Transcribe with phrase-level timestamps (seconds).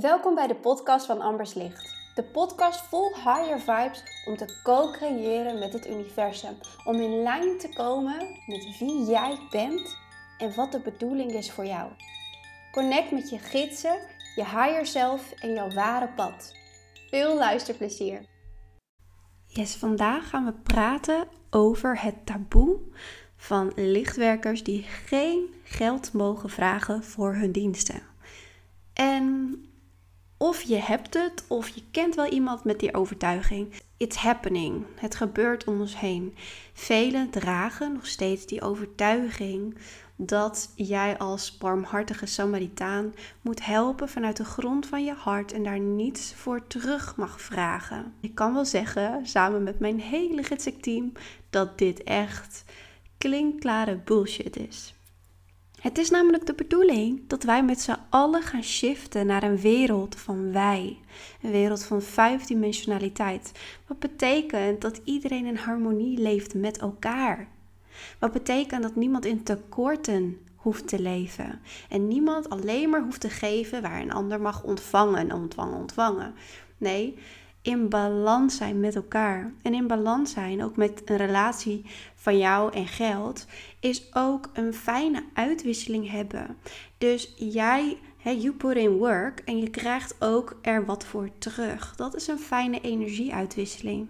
[0.00, 1.94] Welkom bij de podcast van Ambers Licht.
[2.14, 6.56] De podcast vol higher vibes om te co-creëren met het universum.
[6.84, 9.96] Om in lijn te komen met wie jij bent
[10.38, 11.90] en wat de bedoeling is voor jou.
[12.72, 13.98] Connect met je gidsen,
[14.34, 16.54] je higher self en jouw ware pad.
[17.10, 18.26] Veel luisterplezier.
[19.46, 22.78] Yes, vandaag gaan we praten over het taboe
[23.36, 28.02] van lichtwerkers die geen geld mogen vragen voor hun diensten.
[28.92, 29.65] En
[30.36, 33.72] of je hebt het, of je kent wel iemand met die overtuiging.
[33.96, 34.84] It's happening.
[34.94, 36.34] Het gebeurt om ons heen.
[36.72, 39.76] Velen dragen nog steeds die overtuiging
[40.16, 45.78] dat jij als barmhartige Samaritaan moet helpen vanuit de grond van je hart en daar
[45.78, 48.14] niets voor terug mag vragen.
[48.20, 50.42] Ik kan wel zeggen, samen met mijn hele
[50.80, 51.12] team,
[51.50, 52.64] dat dit echt
[53.18, 54.95] klinkklare bullshit is.
[55.86, 60.16] Het is namelijk de bedoeling dat wij met z'n allen gaan shiften naar een wereld
[60.16, 60.98] van wij.
[61.42, 63.52] Een wereld van vijfdimensionaliteit.
[63.86, 67.48] Wat betekent dat iedereen in harmonie leeft met elkaar.
[68.18, 71.60] Wat betekent dat niemand in tekorten hoeft te leven.
[71.88, 76.34] En niemand alleen maar hoeft te geven waar een ander mag ontvangen, ontvangen, ontvangen.
[76.78, 77.18] Nee,
[77.66, 79.52] in balans zijn met elkaar.
[79.62, 83.46] En in balans zijn ook met een relatie van jou en geld
[83.80, 86.56] is ook een fijne uitwisseling hebben.
[86.98, 91.96] Dus jij, you put in work en je krijgt ook er wat voor terug.
[91.96, 94.08] Dat is een fijne energieuitwisseling.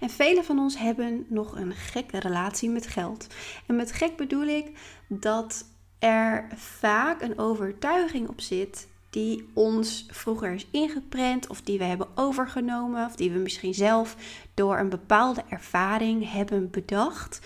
[0.00, 3.26] En velen van ons hebben nog een gekke relatie met geld.
[3.66, 4.78] En met gek bedoel ik
[5.08, 5.64] dat
[5.98, 12.08] er vaak een overtuiging op zit die ons vroeger is ingeprent of die we hebben
[12.14, 14.16] overgenomen of die we misschien zelf
[14.54, 17.40] door een bepaalde ervaring hebben bedacht.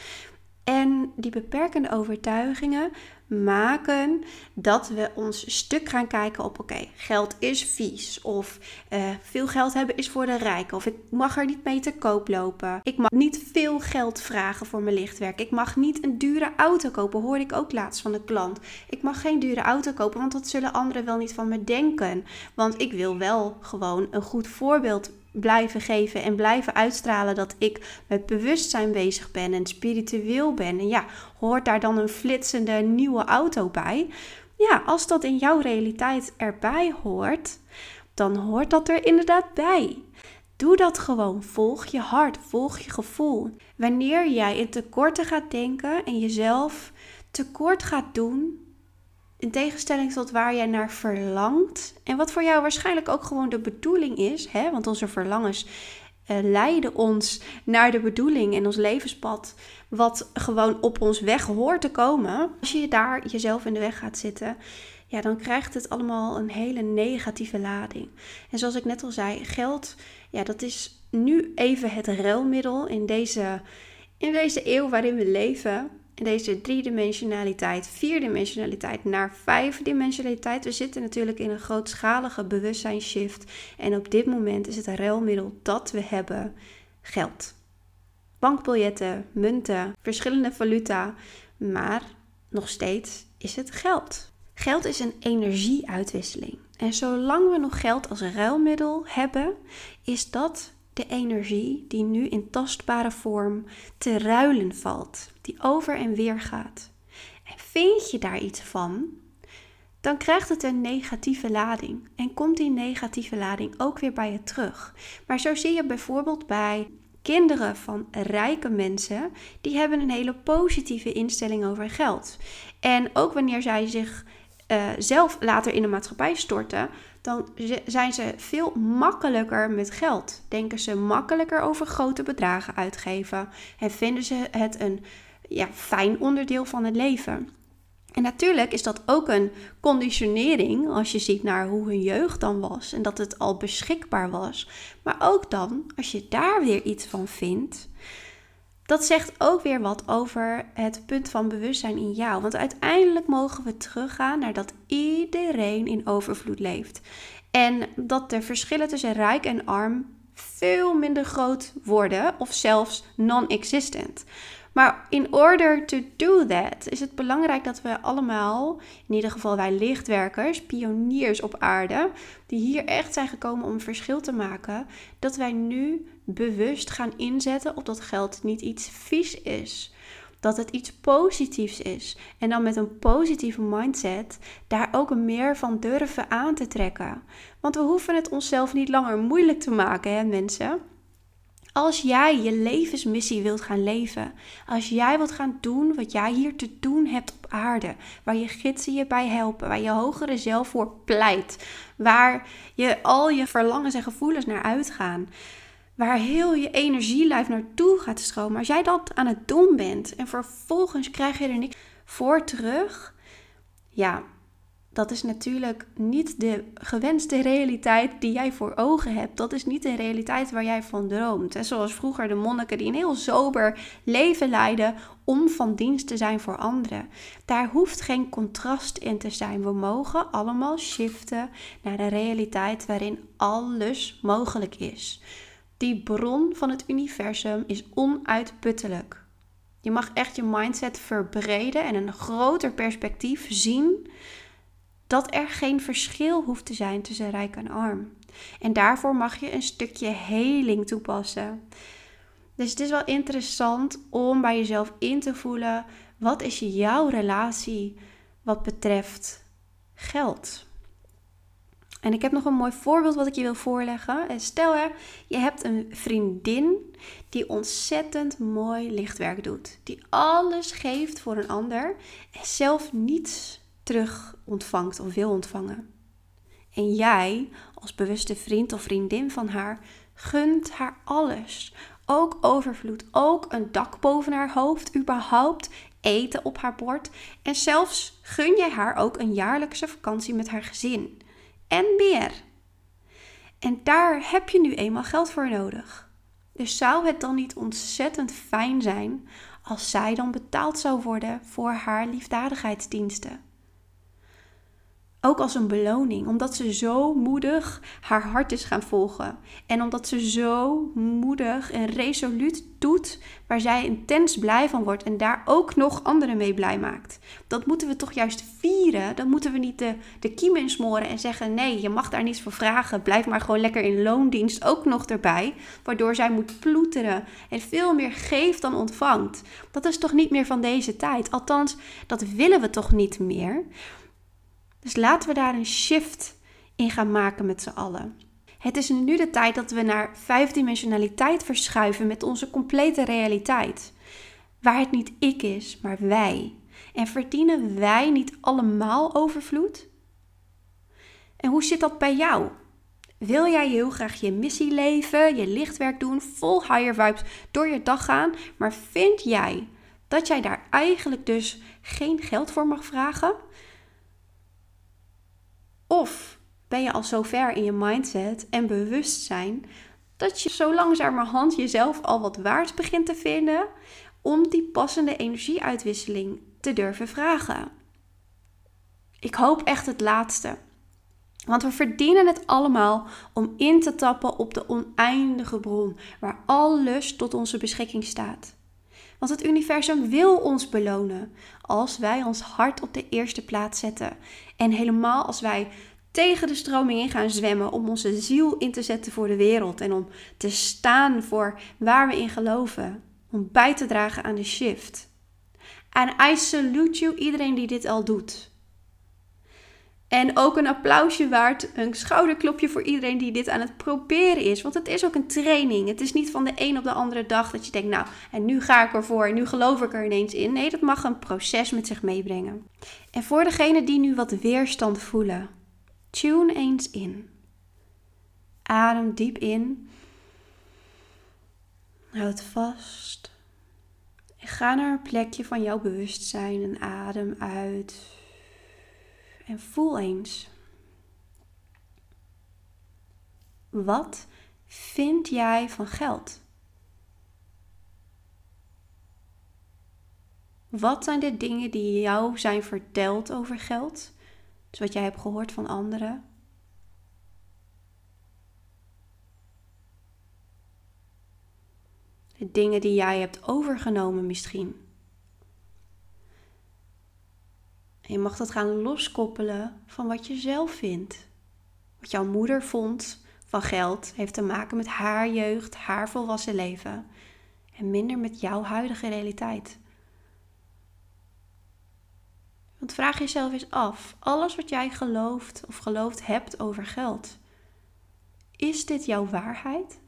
[0.65, 2.91] En die beperkende overtuigingen
[3.27, 4.23] maken
[4.55, 8.21] dat we ons stuk gaan kijken op: oké, geld is vies.
[8.23, 8.59] Of
[8.93, 10.77] uh, veel geld hebben is voor de rijken.
[10.77, 12.81] Of ik mag er niet mee te koop lopen.
[12.83, 15.41] Ik mag niet veel geld vragen voor mijn lichtwerk.
[15.41, 18.59] Ik mag niet een dure auto kopen, hoorde ik ook laatst van de klant.
[18.89, 22.25] Ik mag geen dure auto kopen, want dat zullen anderen wel niet van me denken.
[22.55, 28.03] Want ik wil wel gewoon een goed voorbeeld blijven geven en blijven uitstralen dat ik
[28.07, 30.79] met bewustzijn bezig ben en spiritueel ben.
[30.79, 31.05] En ja,
[31.39, 34.09] hoort daar dan een flitsende nieuwe auto bij?
[34.57, 37.59] Ja, als dat in jouw realiteit erbij hoort,
[38.15, 40.03] dan hoort dat er inderdaad bij.
[40.57, 41.43] Doe dat gewoon.
[41.43, 43.51] Volg je hart, volg je gevoel.
[43.77, 46.93] Wanneer jij in tekorten gaat denken en jezelf
[47.31, 48.70] tekort gaat doen,
[49.41, 51.95] in tegenstelling tot waar jij naar verlangt.
[52.05, 54.49] En wat voor jou waarschijnlijk ook gewoon de bedoeling is.
[54.49, 54.71] Hè?
[54.71, 55.67] Want onze verlangens
[56.31, 59.55] uh, leiden ons naar de bedoeling en ons levenspad.
[59.89, 62.51] Wat gewoon op ons weg hoort te komen.
[62.61, 64.57] Als je daar jezelf in de weg gaat zitten.
[65.07, 68.09] Ja, dan krijgt het allemaal een hele negatieve lading.
[68.51, 69.95] En zoals ik net al zei, geld,
[70.31, 73.61] ja, dat is nu even het ruilmiddel in deze,
[74.19, 75.91] in deze eeuw waarin we leven
[76.25, 80.65] deze driedimensionaliteit, vierdimensionaliteit naar vijfdimensionaliteit.
[80.65, 83.53] We zitten natuurlijk in een grootschalige bewustzijnsshift.
[83.77, 86.55] En op dit moment is het ruilmiddel dat we hebben
[87.03, 87.55] geld.
[88.39, 91.15] Bankbiljetten, munten, verschillende valuta.
[91.57, 92.03] Maar
[92.49, 94.33] nog steeds is het geld.
[94.55, 96.59] Geld is een energieuitwisseling.
[96.77, 99.55] En zolang we nog geld als ruilmiddel hebben,
[100.05, 103.65] is dat de energie die nu in tastbare vorm
[103.99, 106.91] te ruilen valt, die over en weer gaat.
[107.45, 109.07] En vind je daar iets van,
[110.01, 114.43] dan krijgt het een negatieve lading en komt die negatieve lading ook weer bij je
[114.43, 114.95] terug.
[115.27, 116.91] Maar zo zie je bijvoorbeeld bij
[117.23, 122.39] kinderen van rijke mensen, die hebben een hele positieve instelling over geld.
[122.81, 124.25] En ook wanneer zij zich
[124.71, 126.89] uh, zelf later in de maatschappij storten,
[127.21, 127.49] dan
[127.87, 130.43] zijn ze veel makkelijker met geld.
[130.49, 133.49] Denken ze makkelijker over grote bedragen uitgeven
[133.79, 135.05] en vinden ze het een
[135.49, 137.49] ja, fijn onderdeel van het leven.
[138.13, 142.61] En natuurlijk is dat ook een conditionering als je ziet naar hoe hun jeugd dan
[142.61, 144.69] was en dat het al beschikbaar was.
[145.03, 147.89] Maar ook dan, als je daar weer iets van vindt,
[148.91, 152.43] dat zegt ook weer wat over het punt van bewustzijn in jou.
[152.43, 157.01] Want uiteindelijk mogen we teruggaan naar dat iedereen in overvloed leeft.
[157.51, 164.25] En dat de verschillen tussen rijk en arm veel minder groot worden of zelfs non-existent.
[164.73, 169.57] Maar in order to do that is het belangrijk dat we allemaal, in ieder geval
[169.57, 172.11] wij lichtwerkers, pioniers op aarde,
[172.47, 174.87] die hier echt zijn gekomen om een verschil te maken,
[175.19, 179.93] dat wij nu bewust gaan inzetten op dat geld niet iets vies is.
[180.41, 182.17] dat het iets positiefs is.
[182.39, 187.23] En dan met een positieve mindset daar ook meer van durven aan te trekken.
[187.61, 190.81] Want we hoeven het onszelf niet langer moeilijk te maken, hè mensen?
[191.73, 194.33] Als jij je levensmissie wilt gaan leven,
[194.67, 198.49] als jij wilt gaan doen wat jij hier te doen hebt op aarde, waar je
[198.49, 203.95] gidsen je bij helpen, waar je hogere zelf voor pleit, waar je al je verlangens
[203.95, 205.29] en gevoelens naar uitgaan,
[205.95, 210.27] waar heel je energielijf naartoe gaat stromen, als jij dat aan het doen bent en
[210.27, 213.15] vervolgens krijg je er niks voor terug,
[213.89, 214.23] ja,
[215.01, 219.37] dat is natuurlijk niet de gewenste realiteit die jij voor ogen hebt.
[219.37, 221.57] Dat is niet de realiteit waar jij van droomt.
[221.61, 224.95] Zoals vroeger de monniken die een heel sober leven leiden
[225.25, 227.09] om van dienst te zijn voor anderen.
[227.45, 229.63] Daar hoeft geen contrast in te zijn.
[229.63, 231.51] We mogen allemaal shiften
[231.83, 235.23] naar de realiteit waarin alles mogelijk is.
[235.77, 239.25] Die bron van het universum is onuitputtelijk.
[239.81, 244.09] Je mag echt je mindset verbreden en een groter perspectief zien
[245.11, 248.13] dat er geen verschil hoeft te zijn tussen rijk en arm.
[248.61, 251.69] En daarvoor mag je een stukje heling toepassen.
[252.55, 255.85] Dus het is wel interessant om bij jezelf in te voelen:
[256.17, 257.97] wat is jouw relatie
[258.43, 259.45] wat betreft
[259.95, 260.67] geld?
[262.01, 264.41] En ik heb nog een mooi voorbeeld wat ik je wil voorleggen.
[264.41, 264.87] Stel hè,
[265.27, 266.95] je hebt een vriendin
[267.29, 269.79] die ontzettend mooi lichtwerk doet.
[269.83, 271.97] Die alles geeft voor een ander
[272.31, 273.60] en zelf niets
[273.91, 275.95] terug ontvangt of wil ontvangen.
[276.75, 279.81] En jij, als bewuste vriend of vriendin van haar,
[280.15, 281.75] gunt haar alles.
[282.07, 285.71] Ook overvloed, ook een dak boven haar hoofd, überhaupt
[286.01, 287.11] eten op haar bord.
[287.43, 291.23] En zelfs gun jij haar ook een jaarlijkse vakantie met haar gezin.
[291.69, 292.33] En meer.
[293.59, 296.11] En daar heb je nu eenmaal geld voor nodig.
[296.53, 299.29] Dus zou het dan niet ontzettend fijn zijn
[299.63, 303.50] als zij dan betaald zou worden voor haar liefdadigheidsdiensten?
[305.23, 309.39] Ook als een beloning, omdat ze zo moedig haar hart is gaan volgen.
[309.67, 315.17] En omdat ze zo moedig en resoluut doet waar zij intens blij van wordt en
[315.17, 317.19] daar ook nog anderen mee blij maakt.
[317.47, 319.17] Dat moeten we toch juist vieren.
[319.17, 322.41] Dan moeten we niet de, de kiem insmoren en zeggen: nee, je mag daar niets
[322.43, 323.03] voor vragen.
[323.03, 325.55] Blijf maar gewoon lekker in loondienst ook nog erbij.
[325.85, 329.43] Waardoor zij moet ploeteren en veel meer geeft dan ontvangt.
[329.71, 331.31] Dat is toch niet meer van deze tijd?
[331.31, 331.77] Althans,
[332.07, 333.65] dat willen we toch niet meer?
[334.81, 336.39] Dus laten we daar een shift
[336.77, 338.19] in gaan maken met z'n allen.
[338.59, 343.93] Het is nu de tijd dat we naar vijfdimensionaliteit verschuiven met onze complete realiteit.
[344.61, 346.55] Waar het niet ik is, maar wij.
[346.95, 349.89] En verdienen wij niet allemaal overvloed?
[351.37, 352.49] En hoe zit dat bij jou?
[353.19, 357.83] Wil jij heel graag je missie leven, je lichtwerk doen, vol higher vibes door je
[357.83, 359.69] dag gaan, maar vind jij
[360.09, 363.35] dat jij daar eigenlijk dus geen geld voor mag vragen?
[365.93, 366.39] Of
[366.69, 369.65] ben je al zo ver in je mindset en bewustzijn
[370.17, 373.67] dat je zo langzamerhand jezelf al wat waard begint te vinden
[374.23, 377.69] om die passende energieuitwisseling te durven vragen?
[379.21, 380.59] Ik hoop echt het laatste.
[381.47, 387.17] Want we verdienen het allemaal om in te tappen op de oneindige bron waar alles
[387.17, 388.55] tot onze beschikking staat.
[389.21, 394.17] Want het universum wil ons belonen als wij ons hart op de eerste plaats zetten.
[394.57, 395.69] En helemaal als wij
[396.11, 399.81] tegen de stroming in gaan zwemmen om onze ziel in te zetten voor de wereld
[399.81, 403.03] en om te staan voor waar we in geloven.
[403.31, 405.09] Om bij te dragen aan de shift.
[405.91, 408.50] En I salute you iedereen die dit al doet.
[410.11, 414.63] En ook een applausje waard, een schouderklopje voor iedereen die dit aan het proberen is.
[414.63, 415.89] Want het is ook een training.
[415.89, 418.45] Het is niet van de een op de andere dag dat je denkt, nou, en
[418.45, 420.53] nu ga ik ervoor en nu geloof ik er ineens in.
[420.53, 422.67] Nee, dat mag een proces met zich meebrengen.
[423.11, 425.49] En voor degenen die nu wat weerstand voelen,
[426.11, 427.31] tune eens in.
[428.63, 429.91] Adem diep in.
[432.13, 433.31] Houd vast.
[434.39, 438.19] En ga naar een plekje van jouw bewustzijn en adem uit.
[439.51, 440.49] En voel eens.
[443.71, 444.27] Wat
[444.67, 446.41] vind jij van geld?
[450.69, 454.13] Wat zijn de dingen die jou zijn verteld over geld?
[454.71, 456.25] Dus wat jij hebt gehoord van anderen?
[462.37, 464.90] De dingen die jij hebt overgenomen misschien.
[468.11, 471.29] Je mag dat gaan loskoppelen van wat je zelf vindt.
[472.01, 477.07] Wat jouw moeder vond van geld heeft te maken met haar jeugd, haar volwassen leven
[477.77, 479.79] en minder met jouw huidige realiteit.
[482.79, 487.39] Want vraag jezelf eens af: alles wat jij gelooft of geloofd hebt over geld,
[488.57, 490.01] is dit jouw waarheid?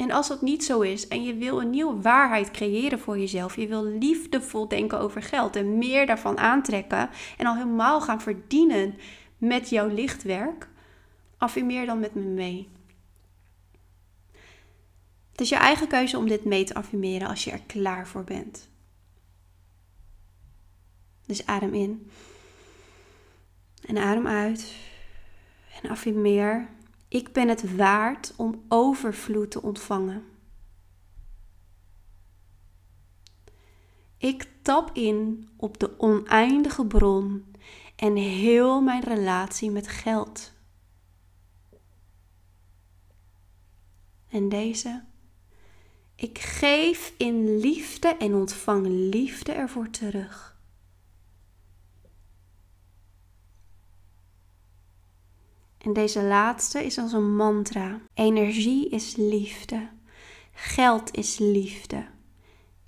[0.00, 3.56] En als dat niet zo is en je wil een nieuwe waarheid creëren voor jezelf,
[3.56, 8.94] je wil liefdevol denken over geld en meer daarvan aantrekken en al helemaal gaan verdienen
[9.38, 10.68] met jouw lichtwerk,
[11.36, 12.68] affirmeer dan met me mee.
[15.30, 18.24] Het is je eigen keuze om dit mee te affirmeren als je er klaar voor
[18.24, 18.68] bent.
[21.26, 22.10] Dus adem in
[23.86, 24.74] en adem uit
[25.82, 26.68] en affirmeer
[27.10, 30.24] ik ben het waard om overvloed te ontvangen.
[34.16, 37.54] Ik tap in op de oneindige bron
[37.96, 40.52] en heel mijn relatie met geld.
[44.28, 45.04] En deze.
[46.14, 50.49] Ik geef in liefde en ontvang liefde ervoor terug.
[55.80, 58.00] En deze laatste is als een mantra.
[58.14, 59.88] Energie is liefde.
[60.52, 62.06] Geld is liefde.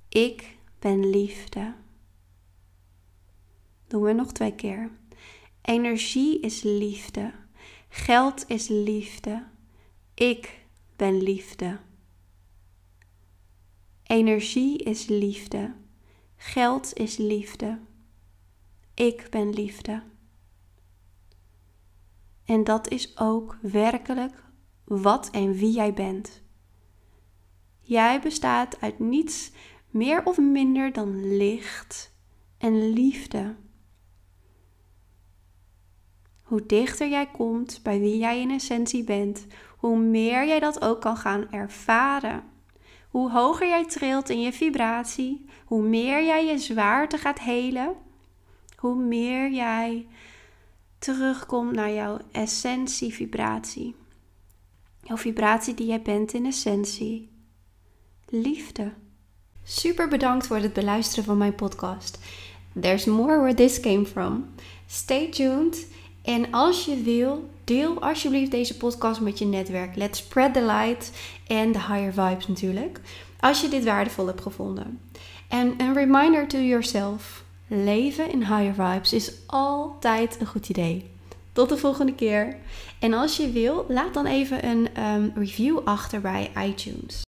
[0.08, 1.74] Ik ben liefde.
[3.86, 4.90] Doen we nog twee keer.
[5.62, 7.32] Energie is liefde.
[7.88, 9.46] Geld is liefde.
[10.14, 10.64] Ik
[10.96, 11.78] ben liefde.
[14.02, 15.74] Energie is liefde.
[16.36, 17.78] Geld is liefde.
[18.94, 20.02] Ik ben liefde.
[22.52, 24.42] En dat is ook werkelijk
[24.84, 26.42] wat en wie jij bent.
[27.80, 29.52] Jij bestaat uit niets
[29.90, 32.14] meer of minder dan licht
[32.58, 33.54] en liefde.
[36.42, 41.00] Hoe dichter jij komt bij wie jij in essentie bent, hoe meer jij dat ook
[41.00, 42.44] kan gaan ervaren.
[43.08, 47.94] Hoe hoger jij trilt in je vibratie, hoe meer jij je zwaarte gaat helen,
[48.76, 50.06] hoe meer jij
[51.02, 53.94] terugkomt naar jouw essentie-vibratie.
[55.02, 57.30] Jouw vibratie die jij bent in essentie.
[58.28, 58.92] Liefde.
[59.62, 62.18] Super bedankt voor het beluisteren van mijn podcast.
[62.80, 64.48] There's more where this came from.
[64.86, 65.86] Stay tuned.
[66.22, 69.96] En als je wil, deel alsjeblieft deze podcast met je netwerk.
[69.96, 71.12] Let's spread the light
[71.46, 73.00] en de higher vibes natuurlijk.
[73.40, 75.00] Als je dit waardevol hebt gevonden.
[75.48, 77.44] En een reminder to yourself.
[77.74, 81.10] Leven in higher vibes is altijd een goed idee.
[81.52, 82.56] Tot de volgende keer.
[83.00, 87.20] En als je wil, laat dan even een um, review achter bij iTunes.